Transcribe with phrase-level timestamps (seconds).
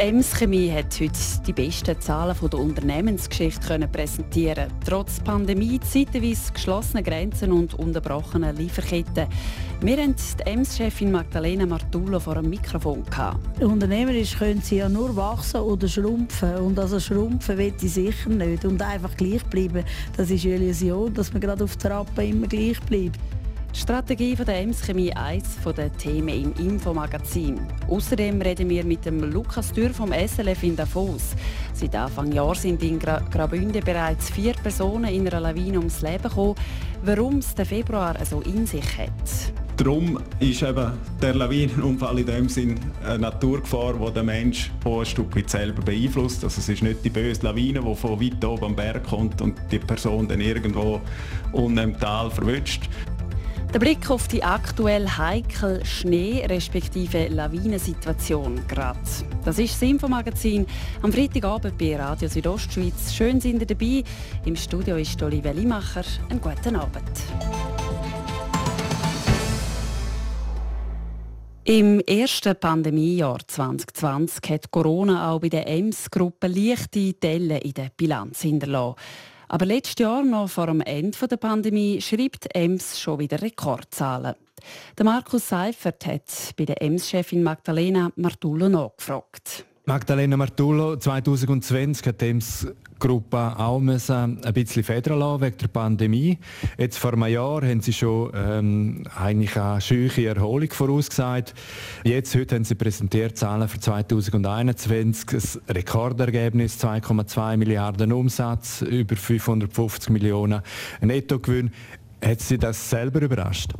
[0.00, 1.12] Ems Chemie hat heute
[1.46, 4.72] die besten Zahlen der Unternehmensgeschichte können präsentieren.
[4.82, 9.26] Trotz Pandemie, zeitweise geschlossenen Grenzen und unterbrochenen Lieferketten.
[9.82, 13.04] Wir haben die Ems-Chefin Magdalena Martullo vor dem Mikrofon.
[13.60, 16.54] Unternehmerisch können sie ja nur wachsen oder schrumpfen.
[16.56, 18.64] Und also schrumpfen will ich sicher nicht.
[18.64, 19.84] Und einfach gleich bleiben,
[20.16, 23.20] das ist Illusion, dass man gerade auf der Rappe immer gleich bleibt.
[23.72, 27.60] Die Strategie von der Ems Chemie eines der Themen im Infomagazin.
[27.88, 31.36] Außerdem reden wir mit dem Lukas Dürr vom SLF in Davos.
[31.72, 36.22] Seit Anfang Jahr sind in Gra Graubünden bereits vier Personen in einer Lawine ums Leben
[36.24, 36.56] gekommen.
[37.04, 39.52] Warum es der Februar so in sich hat.
[39.76, 45.34] Darum ist eben der Lawinenunfall in dem Sinn eine Naturgefahr, die den Menschen ein Stück
[45.34, 46.44] weit selber beeinflusst.
[46.44, 49.54] Also es ist nicht die böse Lawine, die von weit oben am Berg kommt und
[49.70, 51.00] die Person dann irgendwo
[51.98, 52.90] Tal verwünscht.
[53.72, 58.98] Der Blick auf die aktuell heikle Schnee- respektive Lawinensituation gerade.
[59.44, 60.66] Das ist das Infomagazin
[61.02, 63.14] am Freitagabend bei Radio Südostschweiz.
[63.14, 64.02] Schön sind ihr dabei.
[64.44, 66.02] Im Studio ist Olivia Limacher.
[66.28, 67.12] Einen guten Abend.
[71.62, 78.40] Im ersten Pandemiejahr 2020 hat Corona auch bei der EMS-Gruppe leichte Dellen in der Bilanz
[78.40, 78.96] hinterlassen.
[79.52, 84.36] Aber letztes Jahr, noch vor dem Ende der Pandemie, schreibt EMS schon wieder Rekordzahlen.
[84.96, 89.64] Der Markus Seifert hat bei der EMS-Chefin Magdalena Martullo nachgefragt.
[89.90, 92.68] Magdalena Martullo, 2020 hat EMS
[93.00, 96.38] Gruppe auch müssen ein bisschen federn lassen wegen der Pandemie.
[96.78, 101.54] Jetzt vor einem Jahr haben sie schon ähm, eigentlich eine schöne Erholung vorausgesagt.
[102.04, 110.10] Jetzt, heute haben sie präsentiert Zahlen für 2021, ein Rekordergebnis, 2,2 Milliarden Umsatz, über 550
[110.10, 110.62] Millionen
[111.00, 111.72] Nettogewinn.
[112.24, 113.72] Hat Sie das selber überrascht?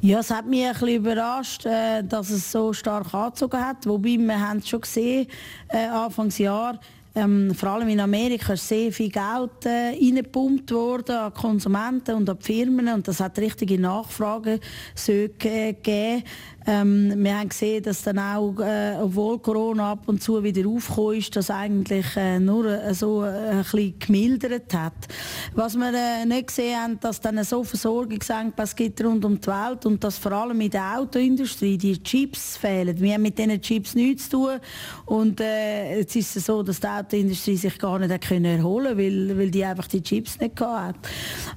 [0.00, 3.86] Ja, es hat mich ein bisschen überrascht, äh, dass es so stark angezogen hat.
[3.86, 5.26] Wobei wir haben es schon gesehen,
[5.68, 6.80] äh, Anfangsjahr,
[7.14, 12.30] ähm, vor allem in Amerika ist sehr viel Geld äh, reingepumpt worden an Konsumenten und
[12.30, 14.60] an Firmen und das hat richtige Nachfrage
[15.38, 16.24] gegeben.
[16.66, 21.18] Ähm, wir haben gesehen, dass dann auch, äh, obwohl Corona ab und zu wieder aufgekommen
[21.18, 24.92] ist, das eigentlich äh, nur äh, so äh, ein bisschen gemildert hat.
[25.54, 29.86] Was wir äh, nicht gesehen haben, dass dann so Versorgungsengpässe gibt rund um die Welt
[29.86, 33.00] und dass vor allem in der Autoindustrie die Chips fehlen.
[33.00, 34.60] Wir haben mit diesen Chips nichts zu tun
[35.06, 39.36] und äh, jetzt ist es so, dass die Autoindustrie sich gar nicht können erholen weil,
[39.36, 40.96] weil die einfach die Chips nicht hat.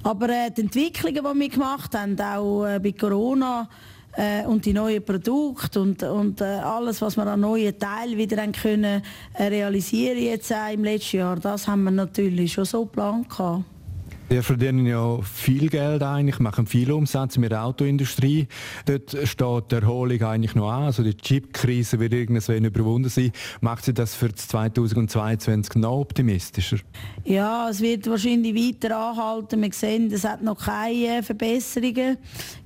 [0.02, 3.68] Aber die Entwicklungen, die wir gemacht haben, auch bei Corona,
[4.16, 8.46] äh, und die neuen Produkte und, und äh, alles, was wir an neuen Teilen wieder
[8.48, 9.02] können
[9.34, 13.64] äh, realisieren jetzt äh, im letzten Jahr, das haben wir natürlich schon so geplant gehabt.
[14.28, 18.48] Wir verdienen ja viel Geld eigentlich, machen viel Umsatz mit der Autoindustrie.
[18.84, 20.82] Dort steht die Erholung eigentlich noch an.
[20.82, 23.30] Also die Chip-Krise wird irgendwann überwunden sein.
[23.60, 26.78] Macht Sie das für 2022 noch optimistischer?
[27.24, 29.62] Ja, es wird wahrscheinlich weiter anhalten.
[29.62, 32.18] Wir sehen, es hat noch keine Verbesserungen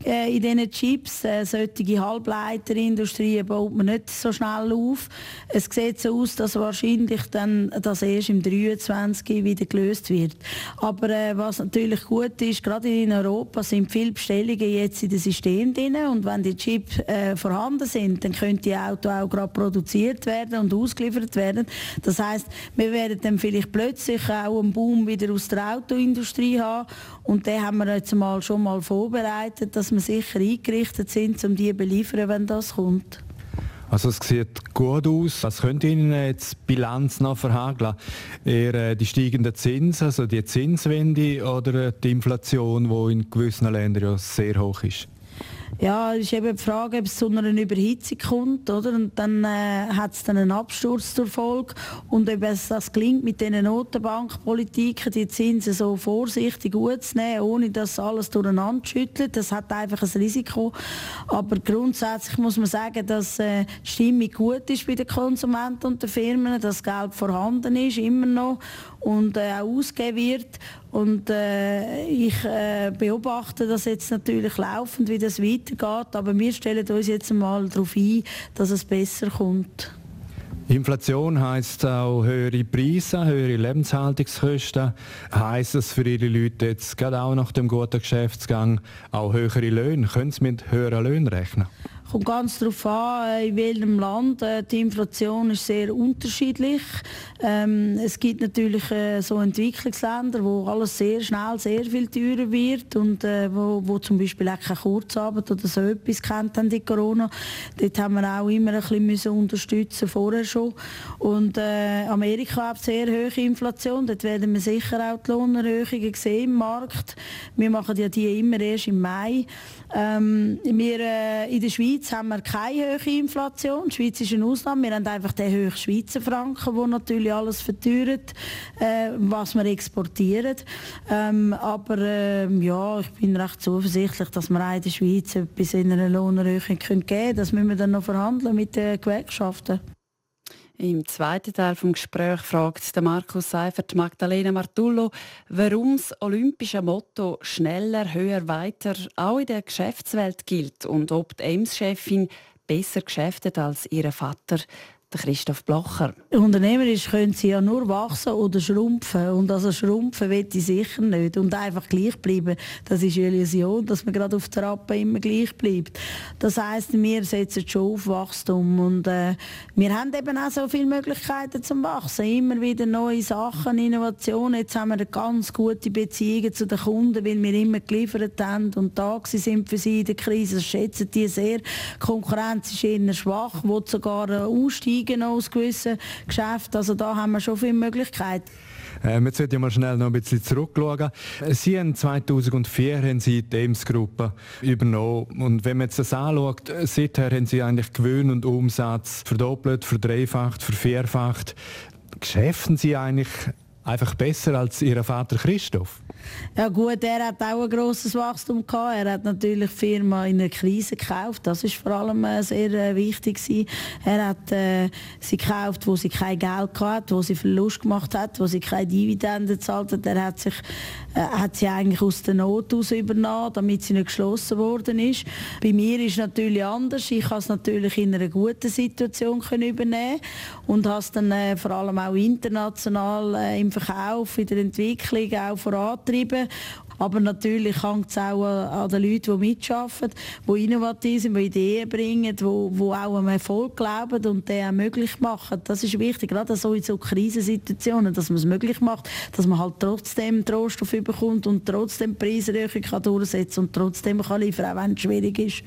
[0.06, 1.24] äh, in diesen Chips.
[1.26, 5.10] Äh, solche Halbleiterindustrie baut man nicht so schnell auf.
[5.48, 10.36] Es sieht so aus, dass wahrscheinlich dann das erst im 23 wieder gelöst wird.
[10.78, 15.18] Aber äh, was natürlich gut ist, gerade in Europa sind viele Bestellungen jetzt in dem
[15.18, 19.52] System drin und wenn die Chips äh, vorhanden sind, dann können die Autos auch gerade
[19.52, 21.66] produziert werden und ausgeliefert werden.
[22.02, 22.46] Das heißt,
[22.76, 26.86] wir werden dann vielleicht plötzlich auch einen Boom wieder aus der Autoindustrie haben
[27.24, 31.56] und den haben wir jetzt mal schon mal vorbereitet, dass wir sicher eingerichtet sind, um
[31.56, 33.18] die zu beliefern, wenn das kommt.
[33.90, 35.42] Also es sieht gut aus.
[35.42, 37.94] Was könnte Ihnen jetzt die Bilanz noch verhageln?
[38.44, 44.02] Eher äh, die steigenden Zinsen, also die Zinswende oder die Inflation, die in gewissen Ländern
[44.04, 45.08] ja sehr hoch ist?
[45.80, 48.92] Ja, ist eben die Frage, ob es zu einer Überhitzung kommt, oder?
[48.92, 51.74] Und dann äh, hat es dann einen Absturz zur Folge.
[52.08, 57.40] Und ob es das gelingt, mit diesen Notenbankpolitiken die Zinsen so vorsichtig gut zu nehmen,
[57.40, 60.70] ohne dass alles durcheinander schüttelt, das hat einfach ein Risiko.
[61.28, 66.02] Aber grundsätzlich muss man sagen, dass äh, die Stimmung gut ist bei den Konsumenten und
[66.02, 68.58] den Firmen, dass Geld vorhanden ist, immer noch
[69.00, 70.58] und äh, auch ausgegeben wird.
[70.90, 76.86] Und äh, ich äh, beobachte das jetzt natürlich laufend, wie das weitergeht, aber wir stellen
[76.88, 78.22] uns jetzt mal darauf ein,
[78.54, 79.92] dass es besser kommt.
[80.70, 84.92] Inflation heißt auch höhere Preise, höhere Lebenshaltungskosten.
[85.34, 88.80] Heißt es für Ihre Leute jetzt gerade auch nach dem guten Geschäftsgang
[89.10, 90.06] auch höhere Löhne?
[90.06, 91.66] Können Sie mit höheren Löhnen rechnen?
[92.10, 94.44] Kommt ganz darauf an, in welchem Land.
[94.72, 96.82] Die Inflation ist sehr unterschiedlich.
[97.40, 102.96] Ähm, es gibt natürlich äh, so Entwicklungsländer, wo alles sehr schnell sehr viel teurer wird
[102.96, 106.80] und äh, wo, wo zum Beispiel auch keine Kurzarbeit oder so etwas kennt haben die
[106.80, 107.30] Corona.
[107.78, 110.74] Dort haben wir auch immer ein bisschen unterstützen vorher schon.
[111.20, 114.06] Und äh, Amerika hat sehr hohe Inflation.
[114.08, 117.14] Dort werden wir sicher auch die Lohnerhöhungen sehen im Markt.
[117.56, 119.46] Wir machen ja die immer erst im Mai.
[119.94, 123.88] Ähm, wir, äh, in der Schweiz haben wir keine hohe Inflation.
[123.88, 124.82] Die Schweiz ist eine Ausnahme.
[124.88, 128.32] Wir haben einfach den hohen Schweizer Franken, der natürlich alles verteuert,
[128.78, 130.56] äh, was wir exportieren.
[131.10, 135.74] Ähm, aber äh, ja, ich bin recht zuversichtlich, dass wir auch in der Schweiz etwas
[135.74, 137.36] in einer Lohnerhöhung geben können.
[137.36, 139.80] Das müssen wir dann noch verhandeln mit den Gewerkschaften.
[140.80, 145.10] Im zweiten Teil des Gesprächs fragt der Markus Seifert Magdalena Martullo,
[145.50, 151.42] warum das olympische Motto «Schneller, höher, weiter» auch in der Geschäftswelt gilt und ob die
[151.42, 152.28] Ems-Chefin
[152.66, 154.56] besser geschäftet als ihr Vater
[155.12, 156.14] der Christoph Blocher.
[156.30, 159.30] Unternehmerisch können sie ja nur wachsen oder schrumpfen.
[159.30, 161.36] Und also schrumpfen will ich sicher nicht.
[161.36, 162.54] Und einfach gleich bleiben,
[162.84, 165.98] das ist Illusion, dass man gerade auf der Rappe immer gleich bleibt.
[166.38, 168.78] Das heisst, wir setzen schon auf Wachstum.
[168.78, 169.34] Und äh,
[169.74, 172.26] wir haben eben auch so viele Möglichkeiten zum Wachsen.
[172.26, 174.60] Immer wieder neue Sachen, Innovationen.
[174.60, 178.70] Jetzt haben wir eine ganz gute Beziehung zu den Kunden, weil wir immer geliefert haben
[178.76, 180.56] und da sind für sie in der Krise.
[180.56, 181.58] Das schätzen die sehr.
[181.58, 181.64] Die
[181.98, 186.76] Konkurrenz ist eher schwach, will sogar aussteigen steigen aus gewissen Geschäften.
[186.76, 188.50] Also da haben wir schon viele Möglichkeiten.
[189.02, 191.10] Äh, wir sollten mal schnell noch ein bisschen zurückschauen.
[191.50, 194.32] Sie haben 2004 haben Sie die Ems-Gruppe
[194.62, 195.42] übernommen.
[195.42, 200.62] Und wenn man jetzt das anschaut, seither haben Sie eigentlich Gewinn und Umsatz verdoppelt, verdreifacht,
[200.62, 201.54] vervierfacht.
[202.18, 203.28] Geschäften Sie eigentlich
[203.90, 206.00] einfach besser als Ihr Vater Christoph?
[206.56, 208.96] Ja gut, er hat auch ein grosses Wachstum gehabt.
[208.96, 211.46] Er hat natürlich die Firma in einer Krise gekauft.
[211.46, 213.38] Das ist vor allem äh, sehr äh, wichtig.
[214.04, 218.38] Er hat äh, sie gekauft, wo sie kein Geld hatte, wo sie Verlust gemacht hat,
[218.38, 220.06] wo sie keine Dividenden gezahlt hat.
[220.06, 220.54] Er hat sich
[221.14, 225.24] äh, hat sie eigentlich aus der Not aus übernommen, damit sie nicht geschlossen worden ist.
[225.60, 227.10] Bei mir ist es natürlich anders.
[227.10, 230.20] Ich konnte es natürlich in einer guten Situation übernehmen
[230.66, 235.32] und habe es dann äh, vor allem auch international äh, im Verkauf, in der Entwicklung
[235.32, 236.48] auch vorantreiben
[237.00, 240.10] aber natürlich hängt es auch an den Leuten, die mitarbeiten,
[240.46, 244.72] die innovativ sind, die Ideen bringen, die, die auch am Erfolg glauben und den auch
[244.72, 245.62] möglich machen.
[245.64, 249.58] Das ist wichtig, gerade so in so Krisensituationen, dass man es möglich macht, dass man
[249.58, 253.02] halt trotzdem Trost bekommt und trotzdem durchsetzen kann
[253.64, 255.62] und trotzdem kann liefern, auch wenn es schwierig ist.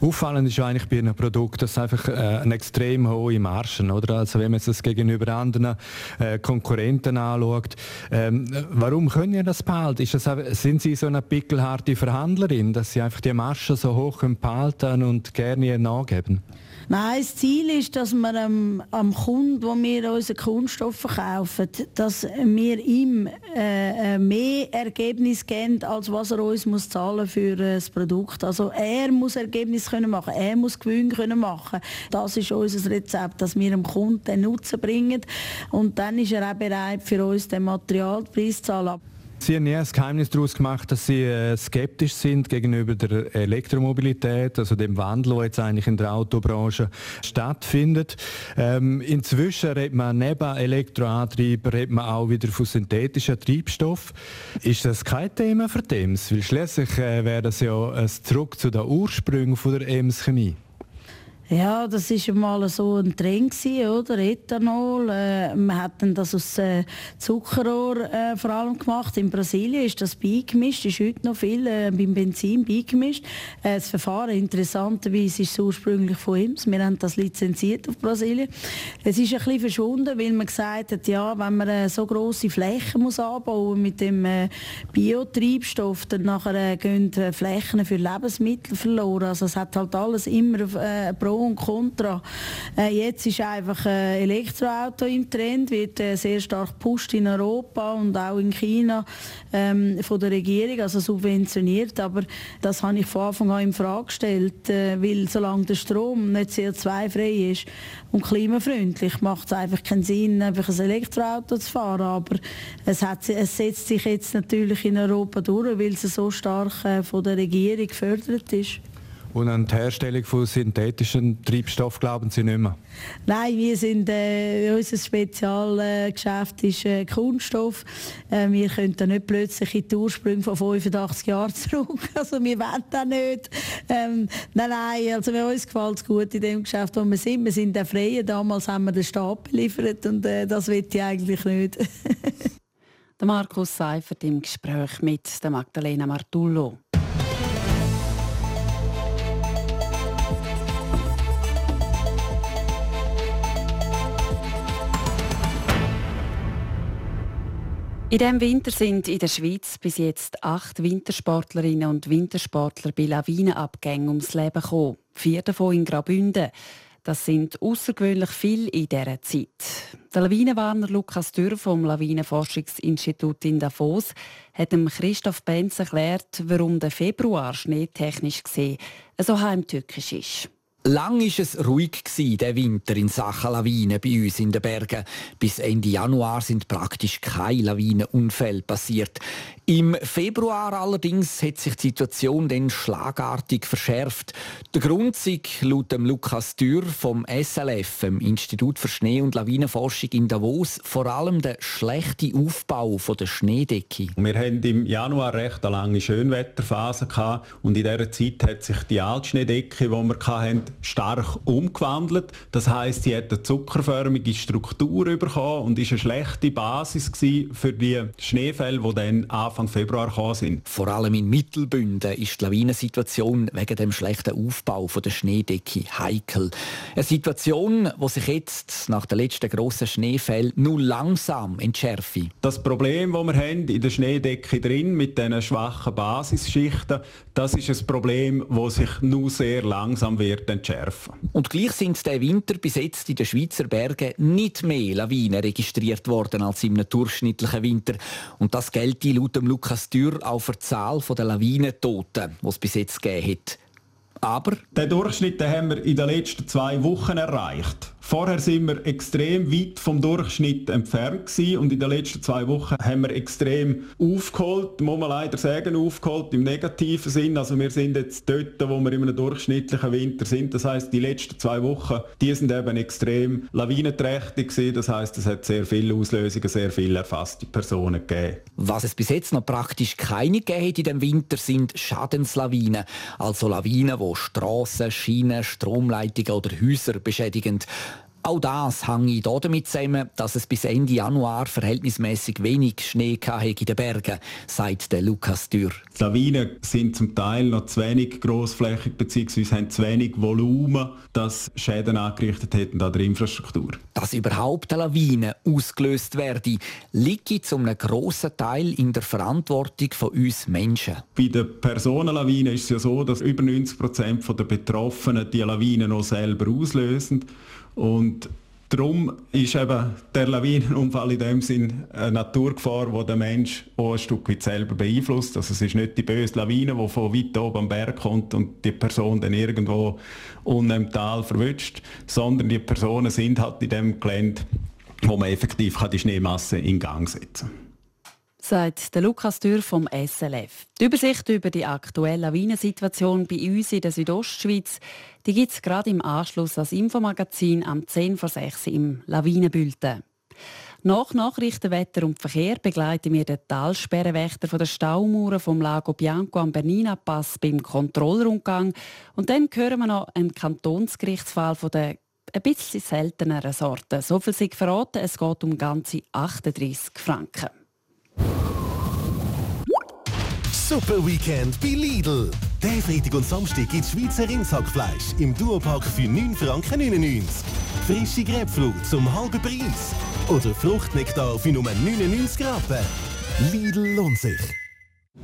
[0.00, 4.18] Auffallend ist eigentlich bei einem Produkt, dass einfach äh, eine extrem hohe Margen, oder?
[4.18, 5.76] Also wenn man es gegenüber anderen
[6.18, 7.74] äh, Konkurrenten anschaut,
[8.10, 10.02] ähm, warum können Sie das behalten?
[10.02, 10.28] Ist das,
[10.62, 15.34] sind Sie so eine pickelharte Verhandlerin, dass Sie einfach die Margen so hoch behalten und
[15.34, 16.42] gerne nachgeben?
[16.88, 22.24] Nein, das Ziel ist, dass wir am, am Kunden, wo wir unsere Kunststoffe verkaufen, dass
[22.44, 27.74] wir ihm äh, äh, mehr Ergebnis geben, als was er uns muss zahlen für äh,
[27.74, 28.44] das Produkt.
[28.44, 31.80] Also er muss Ergebnis können machen, er muss Gewinn können machen.
[32.12, 35.22] Das ist unser Rezept, dass wir dem Kunden den Nutzen bringen
[35.72, 39.00] und dann ist er auch bereit, für uns den Materialpreis zu zahlen.
[39.38, 44.58] Sie haben nie ein Geheimnis daraus gemacht, dass Sie äh, skeptisch sind gegenüber der Elektromobilität,
[44.58, 46.90] also dem Wandel, der jetzt eigentlich in der Autobranche
[47.24, 48.16] stattfindet.
[48.56, 54.12] Ähm, inzwischen redet man neben Elektroantrieben redet man auch wieder von synthetischen Treibstoff.
[54.62, 56.32] Ist das kein Thema für die EMS?
[56.32, 60.56] Weil schließlich äh, wäre das ja ein Zurück zu den Ursprüngen der EMS Chemie.
[61.48, 64.18] Ja, das ist mal so ein Trend oder?
[64.18, 65.08] Ethanol.
[65.08, 66.82] Äh, man hat dann das aus äh,
[67.18, 69.16] Zuckerrohr äh, vor allem gemacht.
[69.16, 73.24] In Brasilien ist das beigemischt, ist heute noch viel äh, beim Benzin beigemischt.
[73.62, 76.66] Äh, das Verfahren interessanterweise ist ursprünglich von uns.
[76.66, 78.48] Wir haben das lizenziert auf Brasilien.
[79.04, 82.50] Es ist ein bisschen verschwunden, weil man gesagt hat, ja, wenn man äh, so große
[82.50, 84.48] Flächen muss anbauen mit dem äh,
[84.92, 89.28] Biotreibstoff, dann nachher gehen Flächen für Lebensmittel verloren.
[89.28, 92.22] Also es hat halt alles immer äh, Pro und Contra.
[92.76, 97.92] Äh, jetzt ist einfach ein Elektroauto im Trend, wird äh, sehr stark gepusht in Europa
[97.94, 99.04] und auch in China
[99.52, 101.98] ähm, von der Regierung, also subventioniert.
[102.00, 102.22] Aber
[102.60, 106.50] das habe ich von Anfang an in Frage gestellt, äh, weil solange der Strom nicht
[106.50, 107.66] CO2-frei ist
[108.12, 112.02] und klimafreundlich, macht es einfach keinen Sinn, einfach ein Elektroauto zu fahren.
[112.02, 112.36] Aber
[112.84, 117.02] es, hat, es setzt sich jetzt natürlich in Europa durch, weil es so stark äh,
[117.02, 118.80] von der Regierung gefördert ist.
[119.36, 122.74] Und an die Herstellung von synthetischen Treibstoff glauben Sie nicht mehr?
[123.26, 127.84] Nein, wir sind, äh, unser Spezialgeschäft ist äh, Kunststoff.
[128.30, 131.98] Äh, wir können da nicht plötzlich in die Ursprünge von 85 Jahren zurück.
[132.14, 133.50] Also wir wollen das nicht.
[133.90, 137.44] Ähm, nein, nein, also uns gefällt es gut in dem Geschäft, wo wir sind.
[137.44, 138.24] Wir sind der Freie.
[138.24, 141.76] Damals haben wir den Stab beliefert und äh, das will ich eigentlich nicht.
[143.20, 146.78] der Markus Seifert im Gespräch mit der Magdalena Martullo.
[158.08, 164.06] In diesem Winter sind in der Schweiz bis jetzt acht Wintersportlerinnen und Wintersportler bei Lawinenabgängen
[164.06, 164.96] ums Leben gekommen.
[165.12, 166.52] Vier davon in Graubünden.
[167.02, 169.48] Das sind außergewöhnlich viel in dieser Zeit.
[170.14, 174.14] Der Lawinenwarner Lukas Dürr vom Lawinenforschungsinstitut in Davos
[174.54, 178.78] hat dem Christoph Benz erklärt, warum der Februar schneetechnisch gesehen
[179.18, 180.50] so heimtückisch ist.
[180.86, 185.02] Lang war es ruhig der Winter in Sachen Lawinen bei uns in den Bergen.
[185.36, 189.18] Bis Ende Januar sind praktisch keine Lawinenunfälle passiert.
[189.68, 194.32] Im Februar allerdings hat sich die Situation dann schlagartig verschärft.
[194.72, 200.10] Der Grund ist laut dem Lukas Dürr vom SLF, dem Institut für Schnee- und Lawinenforschung
[200.12, 204.06] in Davos, vor allem der schlechte Aufbau der Schneedecke.
[204.16, 207.08] Wir hatten im Januar recht eine lange Schönwetterphase
[207.62, 212.32] und in dieser Zeit hat sich die Altschneedecke, die wir hatten, stark umgewandelt.
[212.52, 217.10] Das heißt, sie hat eine zuckerförmige Struktur bekommen und ist eine schlechte Basis
[217.52, 220.68] für die Schneefälle, die dann Anfang Februar gekommen sind.
[220.68, 226.50] Vor allem in Mittelbünden ist die Lawinensituation wegen dem schlechten Aufbau der Schneedecke heikel.
[226.94, 232.06] Eine Situation, die sich jetzt nach den letzten grossen Schneefällen nur langsam entschärft.
[232.40, 237.00] Das Problem, das wir haben in der Schneedecke drin mit diesen schwachen Basisschichten,
[237.34, 240.65] das ist ein Problem, das sich nur sehr langsam wird entschärfen.
[241.32, 246.08] Und gleich sind der Winter bis jetzt in den Schweizer Bergen nicht mehr Lawinen registriert
[246.08, 247.94] worden als im durchschnittlichen Winter.
[248.38, 252.74] Und das gilt laut Lukas Dürr auch für die Zahl der Lawinentoten, die es bis
[252.74, 253.58] jetzt gegeben hat.
[254.20, 254.56] Aber...
[254.72, 257.92] Den Durchschnitt den haben wir in den letzten zwei Wochen erreicht.
[258.08, 262.76] Vorher sind wir extrem weit vom Durchschnitt entfernt gewesen und in den letzten zwei Wochen
[262.80, 267.36] haben wir extrem aufgeholt, muss man leider sagen, aufgeholt im negativen Sinn.
[267.36, 270.54] Also wir sind jetzt dort, wo wir in einem durchschnittlichen Winter sind.
[270.54, 274.74] Das heißt, die letzten zwei Wochen, die sind eben extrem lawinenträchtig gewesen.
[274.74, 278.36] Das heißt, es hat sehr viele Auslösungen, sehr viele erfasste Personen gegeben.
[278.54, 282.84] Was es bis jetzt noch praktisch keine gegeben hat in dem Winter, sind Schadenslawinen.
[283.18, 287.58] Also Lawinen, die Strassen, Schienen, Stromleitungen oder Häuser beschädigen.
[288.26, 293.76] Auch das hängt damit zusammen, dass es bis Ende Januar verhältnismäßig wenig Schnee in den
[293.76, 294.18] Bergen,
[294.48, 295.70] sagt der Lukas Dürr.
[295.96, 299.44] Die Lawinen sind zum Teil noch zu wenig grossflächig bzw.
[299.44, 303.70] haben zu wenig Volumen, dass Schäden angerichtet hätten an der Infrastruktur.
[303.94, 306.58] Dass überhaupt eine Lawine ausgelöst werde,
[306.90, 310.96] liegt zu einem grossen Teil in der Verantwortung von uns Menschen.
[311.14, 315.90] Bei den Personenlawinen ist es ja so, dass über 90 Prozent der Betroffenen die Lawinen
[315.90, 317.24] noch selber auslösen.
[317.76, 318.28] Und
[318.70, 323.98] darum ist eben der Lawinenunfall in dem Sinn eine Naturgefahr, die der Mensch auch ein
[323.98, 325.36] Stück weit selber beeinflusst.
[325.36, 328.64] Also es ist nicht die böse Lawine, die von weit oben am Berg kommt und
[328.64, 329.98] die Person dann irgendwo
[330.42, 334.42] unten im Tal verwünscht, sondern die Personen sind halt in dem Gelände,
[335.02, 337.65] wo man effektiv die Schneemasse in Gang setzen kann
[338.48, 340.66] sagt der Lukas Dürr vom SLF.
[340.78, 344.78] Die Übersicht über die aktuelle Lawinensituation bei uns in der Südostschweiz
[345.24, 350.04] gibt es gerade im Anschluss als Infomagazin am 10 vor 6 im Lawinenbülten.
[350.84, 356.38] Nach Nachrichten, Wetter und Verkehr begleiten wir den Talsperrenwächter von der Staumauer vom Lago Bianco
[356.38, 358.72] am Bernina Pass beim Kontrollrundgang.
[359.16, 361.96] Und dann hören wir noch einen Kantonsgerichtsfall von der
[362.32, 364.02] ein bisschen selteneren Sorte.
[364.02, 367.65] So viel sei verraten, es geht um ganze 38 Franken.
[370.68, 372.28] Super Weekend bei Lidl.
[372.60, 377.22] Der Freitag und Samstag gibt Schweizer Rindsackfleisch im Duopack für 9,99 Franken.
[377.86, 379.94] Frische Grapefruit zum halben Preis.
[380.26, 382.84] Oder Fruchtnektar für nur 99 Rappen.
[383.52, 384.65] Lidl lohnt sich.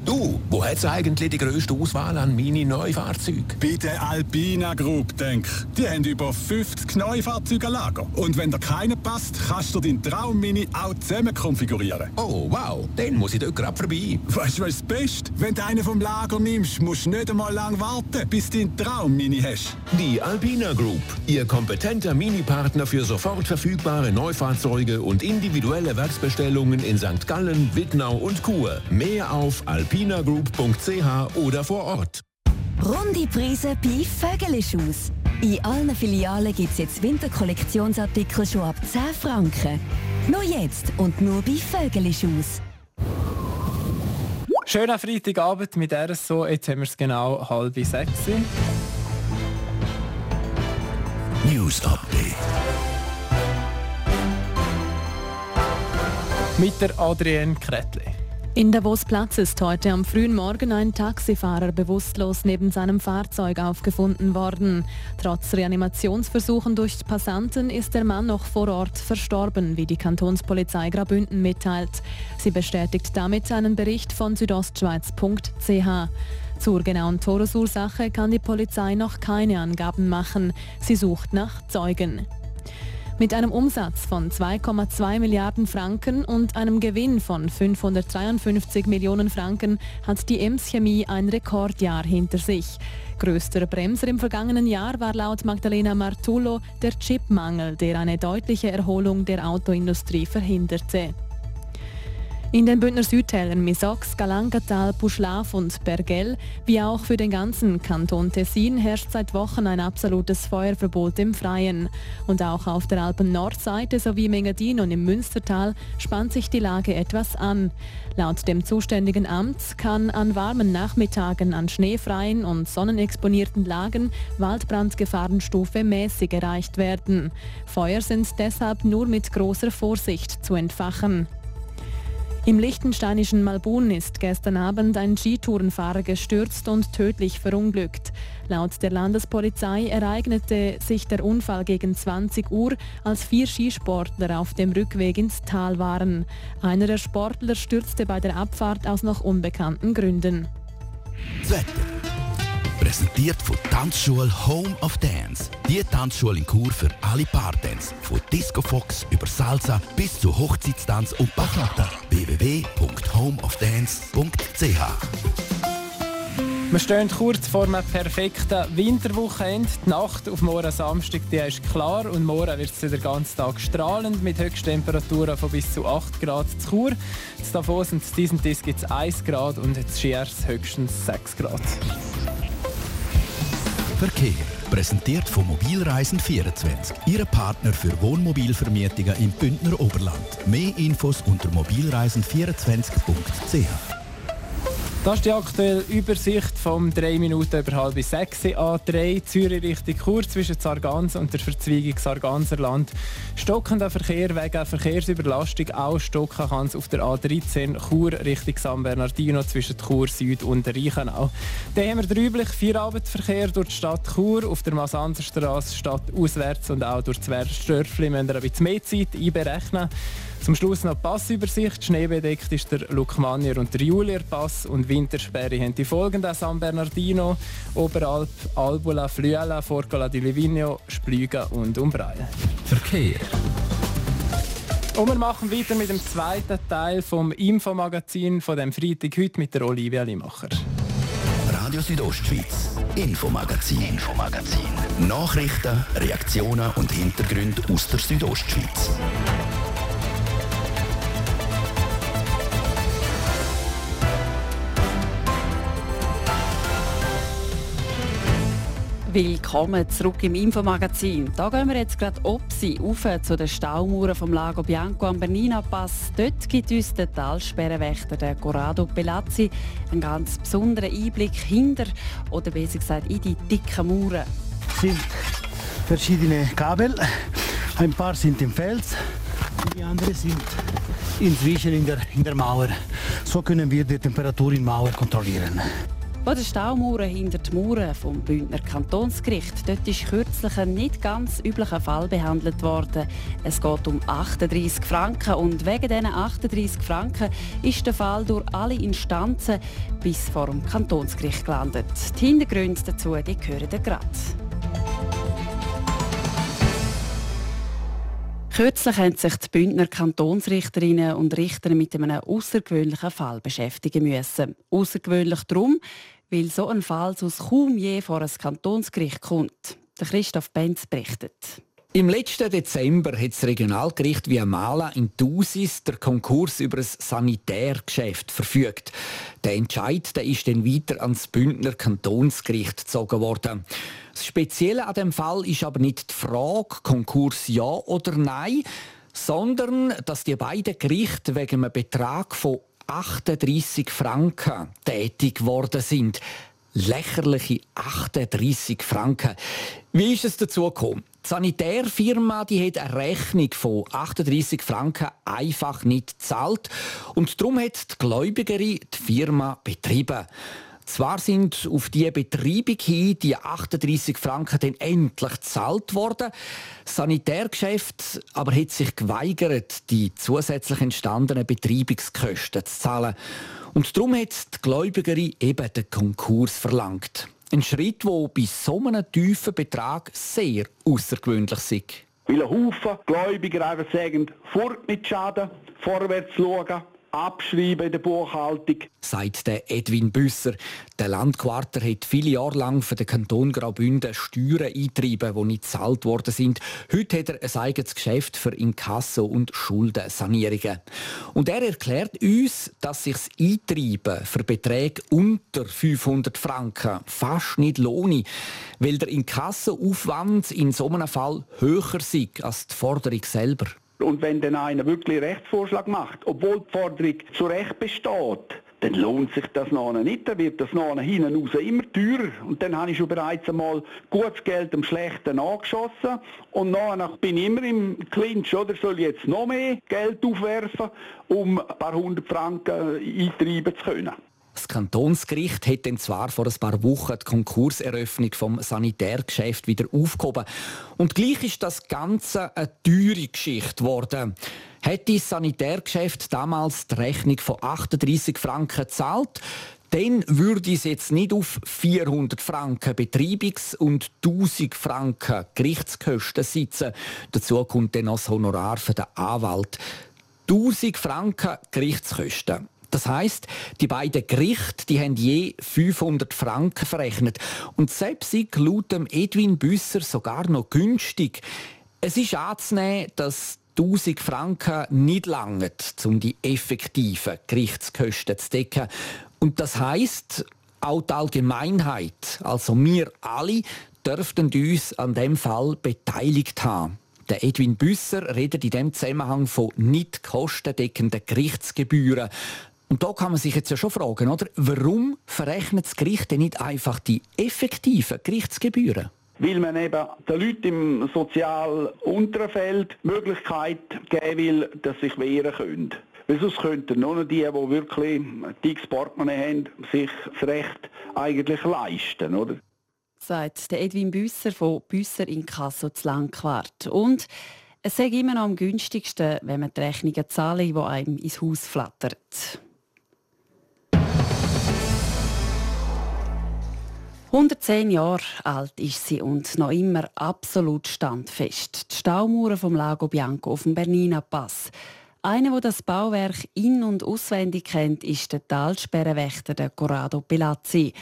[0.05, 3.45] Du, wo hat's eigentlich die grösste Auswahl an Mini-Neufahrzeugen?
[3.61, 5.47] Bei der Alpina Group, denk.
[5.77, 8.07] Die haben über 50 Neufahrzeuge Lager.
[8.17, 12.11] Und wenn dir keiner passt, kannst du deinen Traum-Mini auch zusammen konfigurieren.
[12.17, 12.89] Oh, wow.
[12.97, 14.19] Dann muss ich dort gerade vorbei.
[14.27, 15.31] Weißt du, was das Beste?
[15.37, 18.77] Wenn du einen vom Lager nimmst, musst du nicht einmal lang warten, bis du deinen
[18.77, 19.77] Traum-Mini hast.
[19.99, 21.03] Die Alpina Group.
[21.29, 27.29] Ihr kompetenter Mini-Partner für sofort verfügbare Neufahrzeuge und individuelle Werksbestellungen in St.
[27.29, 28.83] Gallen, Wittnau und Chur.
[28.91, 32.21] Mehr auf alpinagroup.ch oder vor Ort.
[32.85, 35.11] Runde Preise bei Vögelischus.
[35.41, 39.81] In allen Filialen gibt es jetzt Winterkollektionsartikel schon ab 10 Franken.
[40.29, 42.61] Nur jetzt und nur bei Vögelischus.
[44.67, 46.47] Schöner Freitagabend mit RSO.
[46.47, 48.13] Jetzt haben wir es genau halb sechs.
[51.45, 52.37] News Update.
[56.59, 58.22] Mit der Adrienne Kretli.
[58.55, 64.85] In Davos-Platz ist heute am frühen Morgen ein Taxifahrer bewusstlos neben seinem Fahrzeug aufgefunden worden.
[65.17, 71.41] Trotz Reanimationsversuchen durch Passanten ist der Mann noch vor Ort verstorben, wie die Kantonspolizei Grabünden
[71.41, 72.03] mitteilt.
[72.37, 76.09] Sie bestätigt damit einen Bericht von südostschweiz.ch.
[76.59, 80.53] Zur genauen Todesursache kann die Polizei noch keine Angaben machen.
[80.79, 82.27] Sie sucht nach Zeugen.
[83.23, 90.29] Mit einem Umsatz von 2,2 Milliarden Franken und einem Gewinn von 553 Millionen Franken hat
[90.29, 92.79] die Ems Chemie ein Rekordjahr hinter sich.
[93.21, 99.25] Größter Bremser im vergangenen Jahr war laut Magdalena Martullo der Chipmangel, der eine deutliche Erholung
[99.25, 101.15] der Autoindustrie verhinderte.
[102.55, 108.31] In den Bündner Südtälern Misox, Galangatal, Buschlaf und Bergell, wie auch für den ganzen Kanton
[108.31, 111.89] Tessin, herrscht seit Wochen ein absolutes Feuerverbot im Freien.
[112.27, 116.95] Und auch auf der Alpen-Nordseite sowie im Engadin und im Münstertal spannt sich die Lage
[116.95, 117.71] etwas an.
[118.19, 126.35] Laut dem zuständigen Amt kann an warmen Nachmittagen an schneefreien und sonnenexponierten Lagen Waldbrandgefahrenstufe mäßig
[126.35, 127.33] erreicht werden.
[127.65, 131.29] Feuer sind deshalb nur mit großer Vorsicht zu entfachen.
[132.45, 138.13] Im liechtensteinischen Malbun ist gestern Abend ein Skitourenfahrer gestürzt und tödlich verunglückt.
[138.49, 142.73] Laut der Landespolizei ereignete sich der Unfall gegen 20 Uhr,
[143.05, 146.27] als vier Skisportler auf dem Rückweg ins Tal waren.
[146.63, 150.49] Einer der Sportler stürzte bei der Abfahrt aus noch unbekannten Gründen.
[151.47, 152.12] Wetter.
[152.81, 155.51] Präsentiert von Tanzschule Home of Dance.
[155.69, 157.95] Die Tanzschule in Kur für alle Partens.
[158.03, 161.89] Von Disco Fox über Salsa bis zu Hochzeitstanz und Bachata.
[162.11, 164.81] www.homeofdance.ch
[166.71, 169.69] Wir stehen kurz vor einem perfekten Winterwochenende.
[169.85, 173.61] Die Nacht auf morgen Samstag die ist klar und morgen wird es den ganzen Tag
[173.61, 176.91] strahlend mit Höchsttemperaturen von bis zu 8 Grad zu Chur.
[177.43, 181.61] Zu Davos und zu diesem gibt es 1 Grad und zu Schiers höchstens 6 Grad.
[183.99, 184.33] Verkehr.
[184.71, 186.95] Präsentiert von Mobilreisen24.
[187.07, 190.47] Ihre Partner für Wohnmobilvermietungen im Bündner Oberland.
[190.47, 194.02] Mehr Infos unter mobilreisen24.ch.
[195.05, 200.23] Das ist die aktuelle Übersicht vom 3 Minuten über halb 6 A3 Zürich Richtung Chur
[200.23, 202.93] zwischen Sargans und der Verzweigung Sarganserland.
[203.35, 209.43] Stockender Verkehr wegen Verkehrsüberlastung auch stocken kann es auf der A13 Chur Richtung San Bernardino
[209.43, 211.31] zwischen Chur Süd und Reichenau.
[211.75, 216.71] Dann haben wir den üblichen Feierabendverkehr durch die Stadt Chur auf der Masanserstraße Stadt auswärts
[216.71, 219.89] und auch durch Zwerstörfli müssen wir ein bisschen mehr Zeit einberechnen.
[220.43, 221.85] Zum Schluss noch die Passübersicht.
[221.85, 227.37] Schneebedeckt ist der Lukmanier und der Julier Pass und Wintersperre haben die folgenden San Bernardino,
[227.75, 232.27] Oberalp, Albula, Flüela, Forcola di Livigno, Splügen und Umbraille.
[232.65, 233.21] Verkehr.
[234.97, 239.55] Und wir machen weiter mit dem zweiten Teil vom Infomagazin von dem Freitag heute mit
[239.55, 240.49] der Olivia Limacher.
[241.53, 242.77] Radio Südostschweiz.
[242.97, 243.81] Infomagazin.
[243.81, 245.07] Infomagazin.
[245.07, 248.91] Nachrichten, Reaktionen und Hintergründe aus der Südostschweiz.
[259.15, 261.31] Willkommen zurück im Infomagazin.
[261.37, 265.61] Da gehen wir jetzt gerade Opsi auf zu den Staumauern vom Lago Bianco am Bernina
[265.61, 266.11] Pass.
[266.17, 269.51] Dort gibt uns der Talsperrenwächter der Corrado Pelazzi
[269.91, 271.85] einen ganz besonderen Einblick hinter
[272.31, 274.25] oder besser gesagt in die dicken Mauern.
[274.67, 274.99] Es sind
[275.87, 276.95] verschiedene Kabel.
[277.77, 278.97] Ein paar sind im Fels,
[279.77, 280.41] die anderen sind
[281.21, 282.69] inzwischen in der, in der Mauer.
[283.25, 285.61] So können wir die Temperatur in der Mauer kontrollieren.
[286.25, 291.41] Bei den Staumauern hinter den Mauern vom Bündner Kantonsgericht dort ist kürzlich ein nicht ganz
[291.45, 293.09] üblicher Fall behandelt worden.
[293.43, 297.29] Es geht um 38 Franken und wegen diesen 38 Franken
[297.63, 299.59] ist der Fall durch alle Instanzen
[300.01, 301.87] bis vor dem Kantonsgericht gelandet.
[302.21, 304.07] Die Hintergründe dazu die hören gerade.
[308.55, 314.57] Kürzlich haben sich die Bündner Kantonsrichterinnen und Richter mit einem außergewöhnlichen Fall beschäftigen müssen.
[314.69, 315.81] Außergewöhnlich darum,
[316.31, 319.79] weil so ein Fall sonst kaum je vor ein Kantonsgericht kommt.
[319.99, 321.63] Der Christoph Benz berichtet.
[321.95, 328.93] Im letzten Dezember hat das Regionalgericht Viamala in Thusis der Konkurs über ein Sanitärgeschäft verfügt.
[329.45, 333.67] Der Entscheid der ist dann weiter ans Bündner Kantonsgericht gezogen worden.
[334.15, 338.63] Das Spezielle an dem Fall ist aber nicht die Frage Konkurs ja oder nein,
[339.13, 346.23] sondern dass die beiden Gerichte wegen einem Betrag von 38 Franken tätig geworden sind.
[346.73, 349.37] Lächerliche 38 Franken.
[349.93, 351.05] Wie ist es dazu gekommen?
[351.25, 356.69] Die Sanitärfirma die hat eine Rechnung von 38 Franken einfach nicht gezahlt
[357.15, 360.27] und darum hat die Gläubigerin die Firma betrieben.
[360.85, 366.33] Zwar sind auf die Betreibung hin die 38 Franken dann endlich gezahlt worden.
[366.85, 373.15] Das Sanitärgeschäft aber hat sich geweigert, die zusätzlich entstandenen Betreibungskosten zu zahlen.
[373.75, 377.29] Und darum hat die Gläubigerin eben den Konkurs verlangt.
[377.55, 382.07] Ein Schritt, der bei so einem tiefen Betrag sehr außergewöhnlich ist.
[382.25, 385.51] Weil ein Haufen Gläubiger einfach sagen, fort mit Schaden,
[385.83, 386.83] vorwärts schauen,
[387.13, 388.77] abschreiben in der Buchhaltung.
[389.03, 390.55] Sagt der Edwin Büsser.
[390.99, 396.07] Der Landquarter hat viele Jahre lang für den Kanton Graubünden Steuern eingetrieben, die nicht gezahlt
[396.07, 396.61] worden sind.
[396.91, 400.81] Heute hat er ein eigenes Geschäft für Inkasso und Schuldensanierungen.
[401.35, 407.77] Und er erklärt uns, dass sich das Eintreiben für Beträge unter 500 Franken fast nicht
[407.77, 408.23] lohne,
[408.79, 413.67] weil der Inkassoaufwand in so einem Fall höher sei als die Forderung selber.
[414.03, 418.95] Und wenn dann einer wirklich einen Rechtsvorschlag macht, obwohl die Forderung zu Recht besteht, dann
[418.95, 420.27] lohnt sich das noch nicht.
[420.27, 422.33] Dann wird das noch hinten raus immer teurer.
[422.45, 426.19] Und dann habe ich schon bereits einmal gutes Geld am Schlechten angeschossen.
[426.51, 428.75] Und nachher bin ich immer im Clinch, oder?
[428.75, 430.91] Soll ich jetzt noch mehr Geld aufwerfen,
[431.29, 434.13] um ein paar hundert Franken eintreiben zu können?
[434.63, 440.45] Das Kantonsgericht hat dann zwar vor ein paar Wochen die Konkurseröffnung vom Sanitärgeschäft wieder aufgehoben.
[440.99, 444.37] Und gleich ist das Ganze eine teure Geschichte geworden.
[444.81, 449.41] Hätte das Sanitärgeschäft damals die Rechnung von 38 Franken gezahlt,
[449.91, 456.93] dann würde es jetzt nicht auf 400 Franken Betreibungs- und 1000 Franken Gerichtskosten sitzen.
[457.33, 459.81] Dazu kommt dann noch das Honorar für den Anwalt.
[460.49, 462.69] 1000 Franken Gerichtskosten.
[462.93, 463.47] Das heißt,
[463.81, 467.39] die beiden Gerichte, die haben je 500 Franken verrechnet.
[467.75, 471.41] Und selbst laut Edwin Büsser sogar noch günstig.
[472.01, 475.71] Es ist anzunehmen, dass 1000 Franken nicht langen,
[476.05, 478.89] um die effektiven Gerichtskosten zu decken.
[479.39, 480.45] Und das heißt,
[480.83, 483.63] auch die Allgemeinheit, also wir alle,
[484.05, 486.99] dürften uns an dem Fall beteiligt haben.
[487.29, 492.29] Der Edwin Büsser redet in dem Zusammenhang von nicht kostendeckenden Gerichtsgebühren.
[492.93, 494.49] Und da kann man sich jetzt ja schon fragen, oder?
[494.55, 499.09] Warum verrechnet das Gericht denn nicht einfach die effektiven Gerichtsgebühren?
[499.39, 503.79] Weil man eben den Leuten im sozial unteren Feld die Möglichkeit
[504.11, 505.95] geben will, dass sie sich wehren können.
[506.27, 508.23] Weil sonst könnten nur die, die wirklich
[508.63, 512.57] dickes Portemonnaie haben, sich das Recht eigentlich leisten, oder?
[513.21, 516.89] Sagt der Edwin Büsser von Büsser in Kasso zu Langquart.
[516.89, 517.27] Und
[517.81, 521.67] es sei immer noch am günstigsten, wenn man die Rechnungen zahlen, die einem ins Haus
[521.67, 522.61] flattert.
[527.35, 531.91] 110 Jahre alt ist sie und noch immer absolut standfest.
[531.91, 534.71] Die Staumauer vom Lago Bianco auf dem Bernina Pass.
[535.23, 540.93] Einer, der das Bauwerk in- und auswendig kennt, ist der Talsperrenwächter der Corrado Pelazzi.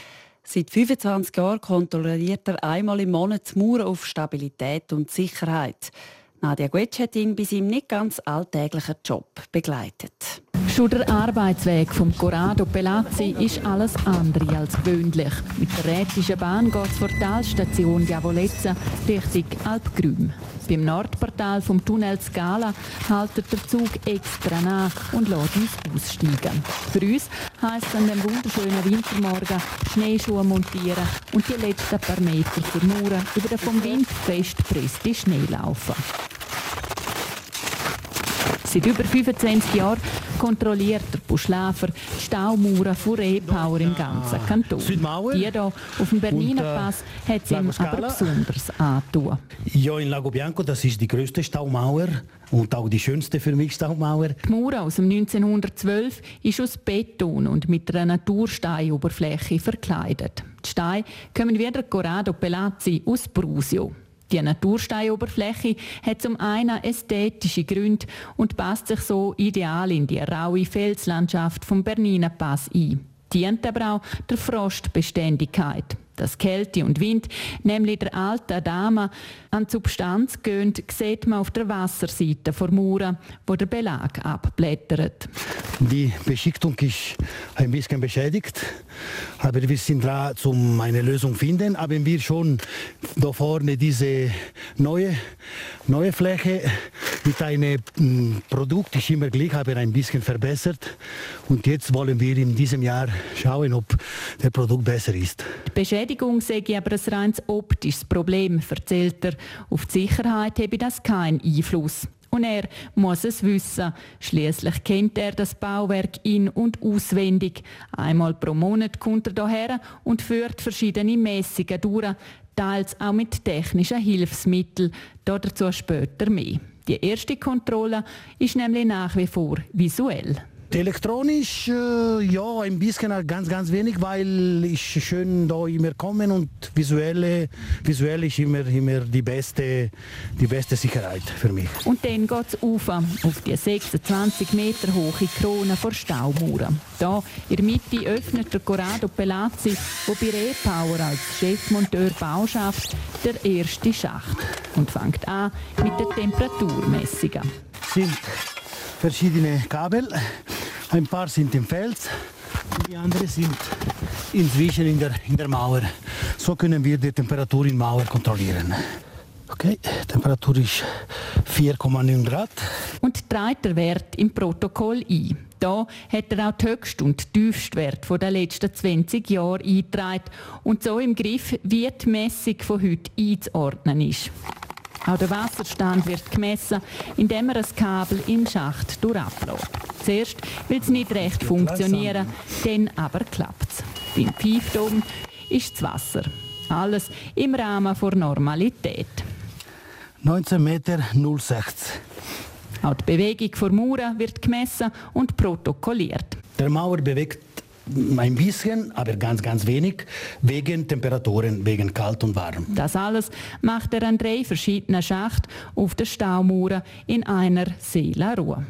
[0.41, 5.91] Seit 25 Jahren kontrolliert er einmal im Monat die Mauer auf Stabilität und Sicherheit.
[6.39, 10.43] Nadia Guetsch hat ihn bei seinem nicht ganz alltäglichen Job begleitet.
[10.75, 15.33] Schon der Arbeitsweg vom Corrado Pelazzi ist alles andere als gewöhnlich.
[15.57, 18.73] Mit der rätischen Bahn geht es vor der Talstation Diavolezza
[19.05, 20.31] Richtung Alpgrüm.
[20.69, 22.73] Beim Nordportal vom Tunnel Scala
[23.09, 26.63] haltet der Zug extra nach und lässt uns aussteigen.
[26.93, 27.29] Für uns
[27.61, 31.03] heisst es an dem wunderschönen Wintermorgen Schneeschuhe montieren
[31.33, 35.95] und die letzten paar Meter zur Mauer über den vom Wind festgepressten Schnee laufen.
[38.71, 39.99] Seit über 25 Jahren
[40.39, 44.79] kontrolliert der Buschläfer die Staumauern von E-Power im ganzen Kanton.
[44.79, 45.73] Die hier auf
[46.09, 49.39] dem Berniner äh, Pass hat es ihm aber besonders angetan.
[49.73, 52.07] Ja, in Lago Bianco, das ist die größte Staumauer
[52.51, 54.29] und auch die schönste für mich Staumauer.
[54.29, 60.45] Die Mauer aus dem 1912 ist aus Beton und mit einer Natursteinoberfläche verkleidet.
[60.63, 61.03] Die Steine
[61.35, 63.91] kommen wie der Corrado Pelazzi aus Brusio.
[64.31, 68.05] Die Natursteinoberfläche hat zum einen ästhetische Gründe
[68.37, 73.05] und passt sich so ideal in die raue Felslandschaft vom Berniner Pass ein.
[73.33, 75.97] Dient aber auch der Frostbeständigkeit.
[76.21, 77.27] Dass Kälte und Wind
[77.63, 79.09] nämlich der alten Dame
[79.49, 85.27] an die Substanz gehen, sieht man auf der Wasserseite vor Mauer, wo der Belag abblättert.
[85.79, 87.17] Die Beschichtung ist
[87.55, 88.61] ein bisschen beschädigt,
[89.39, 91.75] aber wir sind dran, um eine Lösung zu finden.
[91.75, 92.59] Haben wir schon
[93.15, 94.29] da vorne diese
[94.77, 95.15] neue,
[95.87, 96.61] neue Fläche
[97.25, 100.97] mit einem hm, Produkt, das immer gleich, aber ein bisschen verbessert.
[101.49, 103.85] Und jetzt wollen wir in diesem Jahr schauen, ob
[104.41, 105.43] der Produkt besser ist.
[105.75, 109.33] Die Beschädigung sei aber ein reines optisches Problem, erzählt er.
[109.69, 112.05] Auf die Sicherheit habe das keinen Einfluss.
[112.29, 113.93] Und er muss es wissen.
[114.19, 117.63] Schließlich kennt er das Bauwerk in- und auswendig.
[117.93, 122.13] Einmal pro Monat kommt er hierher und führt verschiedene Messungen durch,
[122.57, 124.91] teils auch mit technischen Hilfsmitteln.
[125.23, 126.59] Dazu später mehr.
[126.89, 128.03] Die erste Kontrolle
[128.37, 130.35] ist nämlich nach wie vor visuell.
[130.73, 136.49] Elektronisch, äh, ja, ein bisschen ganz, ganz wenig, weil ich schön da immer kommen und
[136.73, 137.49] visuelle,
[137.83, 139.91] visuell ist immer, immer die, beste,
[140.39, 141.67] die beste Sicherheit für mich.
[141.83, 146.79] Und dann geht es auf, auf die 26 Meter hohe Krone vor Staumauern.
[146.99, 149.75] Da in der Mitte öffnet der Corrado Pelazzi,
[150.07, 154.37] der bei Repower als Chefmonteur Bauschaft der erste Schacht
[154.75, 155.51] und fängt an
[155.83, 157.51] mit den Temperaturmessungen.
[157.93, 158.17] Sind
[159.01, 160.07] verschiedene Kabel.
[160.91, 162.07] Ein paar sind im Fels,
[162.87, 163.57] die anderen sind
[164.31, 165.81] inzwischen in der, in der Mauer.
[166.37, 168.71] So können wir die Temperatur in Mauer kontrollieren.
[169.49, 170.83] Okay, Temperatur ist
[171.57, 172.51] 4,9 Grad.
[173.01, 175.35] Und trägt der Wert im Protokoll ein.
[175.59, 180.25] Da hat er auch den höchsten und tiefsten Wert der letzten 20 Jahre eingetragen
[180.63, 184.29] und so im Griff, wie die Messung von heute einzuordnen ist.
[185.05, 186.81] Auch der Wasserstand wird gemessen,
[187.17, 189.69] indem er ein Kabel im Schacht durchablässt.
[190.05, 190.37] Zuerst
[190.69, 192.27] will es nicht recht funktionieren,
[192.63, 193.83] dann aber klappt es.
[194.15, 195.01] Beim Pfeifdom
[195.49, 196.23] ist das Wasser.
[196.69, 199.07] Alles im Rahmen der Normalität.
[200.23, 201.99] 19 Meter 06.
[202.83, 206.37] Auch die Bewegung der Mauer wird gemessen und protokolliert.
[206.57, 207.50] Der Mauer bewegt
[208.17, 210.05] ein bisschen, aber ganz, ganz wenig,
[210.41, 212.65] wegen Temperaturen, wegen kalt und warm.
[212.75, 213.29] Das alles
[213.61, 218.65] macht er an drei verschiedenen Schachten auf der Staumauer in einer Seelenruhe.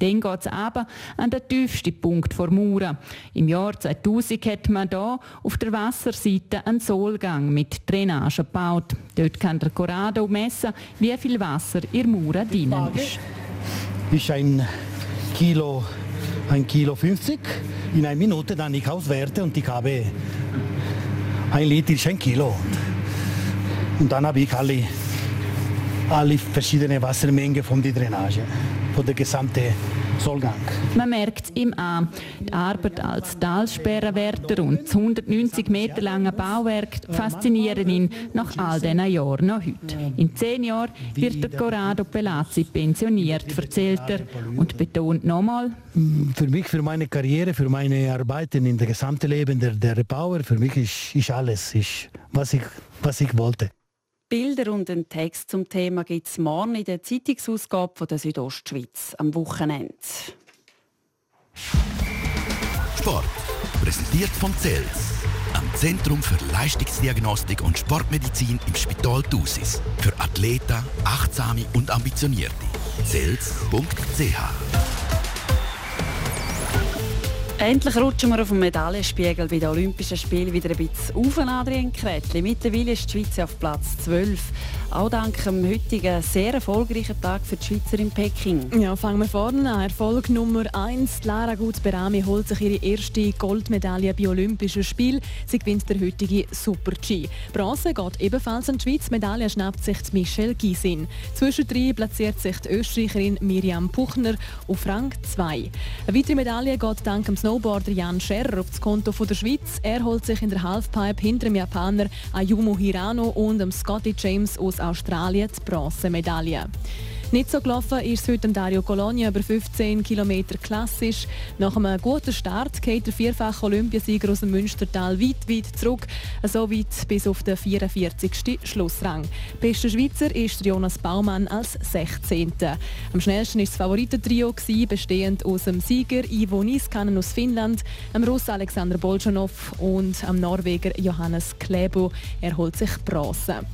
[0.00, 2.96] Dann geht es aber an den tiefsten Punkt der Mauer.
[3.34, 8.94] Im Jahr 2000 hat man hier auf der Wasserseite einen Sohlgang mit Drainage gebaut.
[9.16, 13.18] Dort kann der Corrado messen, wie viel Wasser in der Mauer drin ist.
[14.12, 14.64] Ist ein
[15.34, 15.84] Kilo,
[16.48, 17.40] ein Kilo 50
[17.94, 20.04] in einer Minute, dann ich auswerte und ich habe
[21.50, 22.54] ein Liter ist ein Kilo.
[23.98, 24.84] Und dann habe ich alle,
[26.10, 28.42] alle verschiedene Wassermengen von der Drainage
[28.94, 29.72] von der gesamten
[30.18, 30.54] Sollgang.
[30.94, 32.08] Man merkt es ihm an.
[32.40, 39.04] Die Arbeit als Talsperrenwärter und das 190 Meter lange Bauwerk faszinieren ihn nach all diesen
[39.06, 40.12] Jahren noch heute.
[40.16, 44.20] In zehn Jahren wird der Corrado Pelazzi pensioniert, erzählt er
[44.56, 45.70] und betont nochmal,
[46.34, 50.40] für mich, für meine Karriere, für meine Arbeiten in der gesamten Leben der, der Bauer,
[50.40, 52.62] für mich ist, ist alles, ist, was, ich,
[53.02, 53.70] was ich wollte.
[54.28, 59.34] Bilder und einen Text zum Thema gibt es morgen in der Zeitungsausgabe der Südostschweiz am
[59.34, 59.94] Wochenende.
[62.98, 63.24] Sport.
[63.82, 65.22] Präsentiert von CELS.
[65.54, 69.80] Am Zentrum für Leistungsdiagnostik und Sportmedizin im Spital Thusis.
[69.98, 72.54] Für Athleten, Achtsame und Ambitionierte.
[73.06, 74.97] CELS.ch
[77.58, 81.92] Endlich rutschen wir auf dem Medaillenspiegel bei den Olympischen Spielen wieder ein bisschen auf, Adrian
[81.92, 82.40] Kretli.
[82.40, 84.40] Mittlerweile ist die Schweiz auf Platz 12.
[84.90, 88.80] Auch dank dem heutigen sehr erfolgreichen Tag für die Schweizer in Peking.
[88.80, 89.82] Ja, fangen wir vorne an.
[89.82, 91.24] Erfolg Nummer 1.
[91.24, 95.20] Lara Gutberami holt sich ihre erste Goldmedaille bei Olympischen Spielen.
[95.44, 97.28] Sie gewinnt der heutige Super-G.
[97.52, 99.10] Bronze geht ebenfalls an die Schweiz.
[99.10, 101.06] Medaille schnappt sich Michelle Gysin.
[101.34, 104.36] Zwischendrin platziert sich die Österreicherin Miriam Puchner
[104.68, 105.70] auf Rang 2.
[106.06, 109.78] Eine weitere Medaille geht dank dem Snowboarder Jan Scherrer auf das Konto der Schweiz.
[109.82, 114.58] Er holt sich in der Halfpipe hinter dem Japaner Ayumu Hirano und dem Scotty James
[114.58, 116.66] aus Australien die Bronzemedaille.
[117.30, 121.28] Nicht so gelaufen ist es heute Dario Colonia über 15 km klassisch.
[121.58, 126.06] Nach einem guten Start geht der vierfache Olympiasieger aus dem Münstertal weit, weit zurück,
[126.44, 128.60] so weit bis auf den 44.
[128.64, 129.28] Schlussrang.
[129.60, 132.50] Bester Schweizer ist Jonas Baumann als 16.
[133.12, 134.54] Am schnellsten ist das Favoritentrio
[134.88, 140.98] bestehend aus dem Sieger Ivo Niskanen aus Finnland, dem Russ Alexander Boljanov und dem Norweger
[140.98, 142.10] Johannes Klebo.
[142.40, 143.66] Er holt sich Bronze.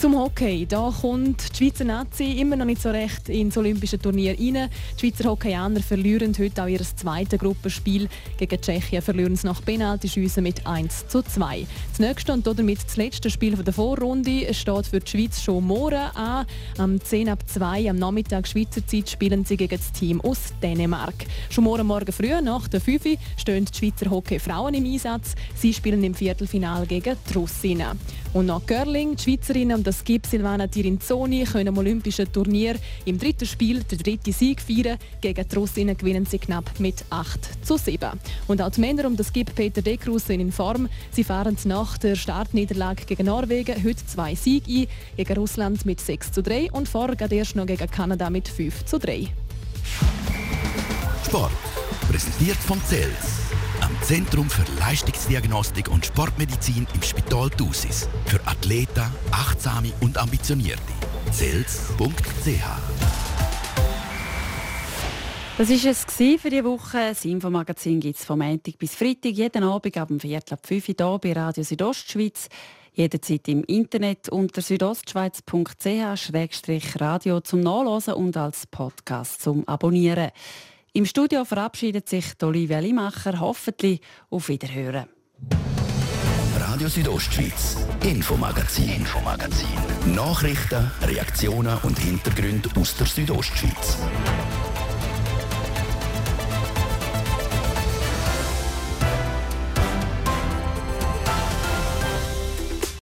[0.00, 0.64] Zum Hockey.
[0.66, 4.70] Da kommt die Schweizer Nazi immer noch nicht so recht ins olympische Turnier rein.
[4.96, 8.08] Die Schweizer Hockeyaner verlieren heute auch ihr zweites Gruppenspiel.
[8.38, 11.66] Gegen Tschechien verlieren sie nach Penaltyschüssen mit 1 zu 2.
[11.90, 15.98] Das nächste und damit das letzte Spiel der Vorrunde steht für die Schweiz schon morgen
[16.14, 16.46] an.
[16.78, 21.26] Am 10 ab 2 am Nachmittag Schweizer Zeit spielen sie gegen das Team aus Dänemark.
[21.50, 25.34] Schon morgen Morgen früh nach der 5 stehen die Schweizer Hockey-Frauen im Einsatz.
[25.56, 28.00] Sie spielen im Viertelfinale gegen die Russinnen.
[28.32, 32.76] Und nach Curling, die Schweizerinnen und das Skip Silvana Tirinzoni können am Olympischen Turnier
[33.06, 34.98] im dritten Spiel den dritten Sieg feiern.
[35.20, 38.10] Gegen die Russinnen gewinnen sie knapp mit 8 zu 7.
[38.46, 40.88] Und auch die Männer um das Skip Peter Dekrus sind in Form.
[41.10, 44.86] Sie fahren nach der Startniederlage gegen Norwegen heute zwei Siege ein.
[45.16, 48.84] Gegen Russland mit 6 zu 3 und vorher geht erst noch gegen Kanada mit 5
[48.84, 49.26] zu 3.
[51.26, 51.50] Sport.
[52.08, 53.49] Präsentiert von CELS.
[53.90, 58.08] Am Zentrum für Leistungsdiagnostik und Sportmedizin im Spital Thusis.
[58.24, 60.80] Für Athleten, Achtsame und Ambitionierte.
[61.32, 61.98] CELS.ch
[65.58, 66.06] das war es
[66.40, 67.08] für diese Woche.
[67.08, 70.88] Das Infomagazin gibt es vom Montag bis Freitag, jeden Abend ab dem Viertel ab 5
[70.88, 72.48] Uhr bei Radio Südostschweiz.
[72.92, 80.30] Jederzeit im Internet unter südostschweiz.ch-radio zum Nachlesen und als Podcast zum Abonnieren.
[80.92, 83.38] Im Studio verabschiedet sich Olivia Limacher.
[83.38, 85.06] Hoffentlich auf Wiederhören.
[86.58, 89.68] Radio Südostschweiz, Infomagazin, Infomagazin.
[90.16, 93.98] Nachrichten, Reaktionen und Hintergründe aus der Südostschweiz.